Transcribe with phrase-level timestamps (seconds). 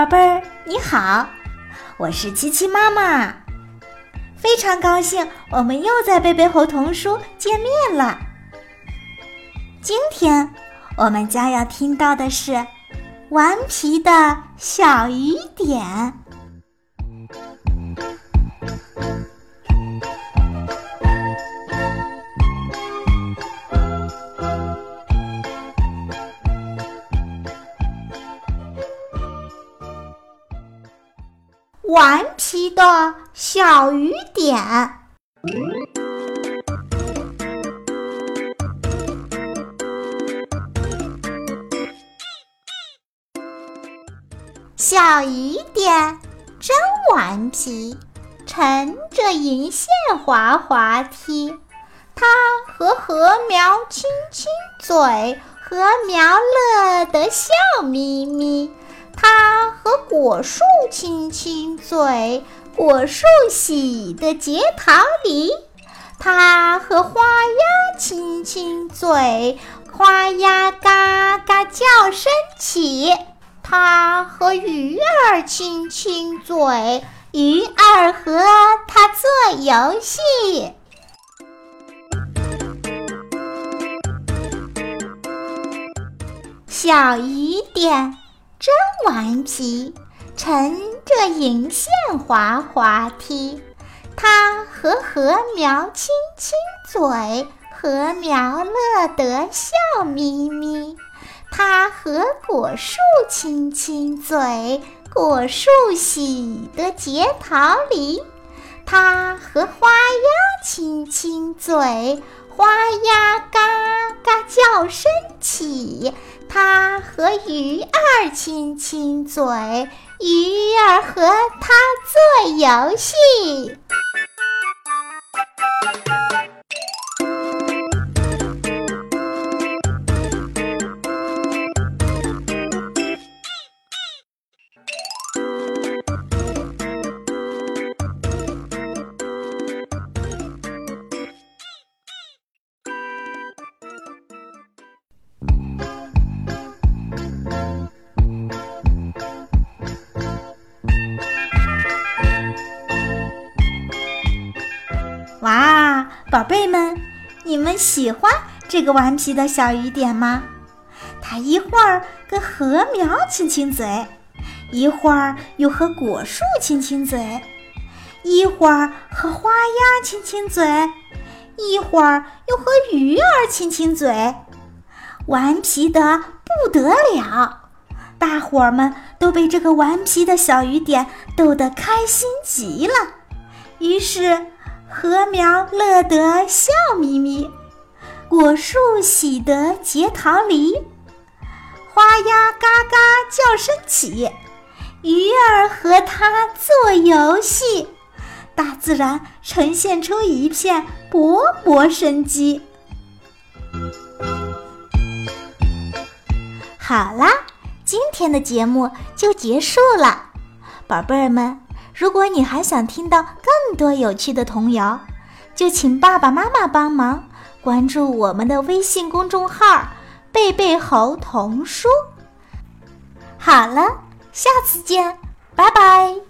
[0.00, 1.28] 宝贝儿，你好，
[1.98, 3.34] 我是琪琪妈妈，
[4.34, 8.18] 非常高兴我们又在贝贝猴童书见面了。
[9.82, 10.54] 今天
[10.96, 12.52] 我们将要听到的是
[13.28, 15.84] 《顽皮的小雨点》。
[31.90, 34.56] 顽皮的小雨点，
[44.76, 46.20] 小雨点
[46.60, 46.76] 真
[47.12, 47.98] 顽皮，
[48.46, 49.88] 乘着银线
[50.24, 51.58] 滑滑梯。
[52.14, 52.24] 它
[52.68, 54.46] 和禾苗亲亲
[54.78, 54.94] 嘴，
[55.68, 57.50] 禾苗乐得笑
[57.82, 58.72] 眯眯。
[59.20, 62.42] 它和果树亲亲嘴，
[62.74, 64.92] 果树喜得结桃
[65.24, 65.50] 梨；
[66.18, 69.58] 它和花鸭亲亲嘴，
[69.92, 73.10] 花鸭嘎嘎叫声起；
[73.62, 78.40] 它和鱼儿亲亲嘴，鱼儿和
[78.88, 80.72] 它做游戏。
[86.66, 88.16] 小雨点。
[88.60, 88.74] 真
[89.06, 89.94] 顽皮，
[90.36, 91.90] 乘着银线
[92.26, 93.62] 滑滑梯。
[94.14, 96.52] 它和禾苗亲亲
[96.86, 97.48] 嘴，
[97.80, 100.98] 禾苗乐得笑眯眯。
[101.50, 102.98] 它和果树
[103.30, 104.82] 亲亲嘴，
[105.14, 108.22] 果树喜得结桃梨。
[108.84, 112.22] 它和花鸭亲亲嘴，
[112.54, 115.10] 花鸭嘎嘎叫声
[115.40, 116.12] 起。
[116.52, 119.44] 他和鱼儿亲亲嘴，
[120.18, 121.22] 鱼儿和
[121.60, 121.72] 他
[122.42, 123.78] 做游戏。
[156.30, 156.96] 宝贝们，
[157.42, 158.32] 你们喜欢
[158.68, 160.44] 这个顽皮的小雨点吗？
[161.20, 164.06] 它一会儿跟禾苗亲亲嘴，
[164.70, 167.42] 一会儿又和果树亲亲嘴，
[168.22, 170.64] 一会儿和花鸭亲亲嘴，
[171.56, 174.36] 一会儿又和鱼儿亲亲嘴，
[175.26, 177.70] 顽皮的不得了！
[178.20, 182.94] 大伙儿们都被这个顽皮的小雨点逗得开心极了，
[183.80, 184.46] 于是。
[185.02, 187.50] 禾苗乐得笑眯眯，
[188.28, 190.74] 果树喜得结桃梨，
[191.94, 192.98] 花鸭嘎嘎
[193.30, 194.30] 叫声起，
[195.00, 197.88] 鱼儿和它做游戏，
[198.54, 202.60] 大自然呈现出一片勃勃生机。
[206.76, 207.30] 好啦，
[207.86, 210.24] 今天的节目就结束了，
[210.86, 211.58] 宝贝儿们。
[212.00, 215.00] 如果你还想听到更多有趣的童谣，
[215.54, 217.28] 就请爸爸妈妈帮忙
[217.60, 219.86] 关注我们的微信公众号
[220.32, 221.88] “贝贝猴童书”。
[223.36, 223.82] 好了，
[224.32, 225.18] 下次见，
[225.54, 226.29] 拜拜。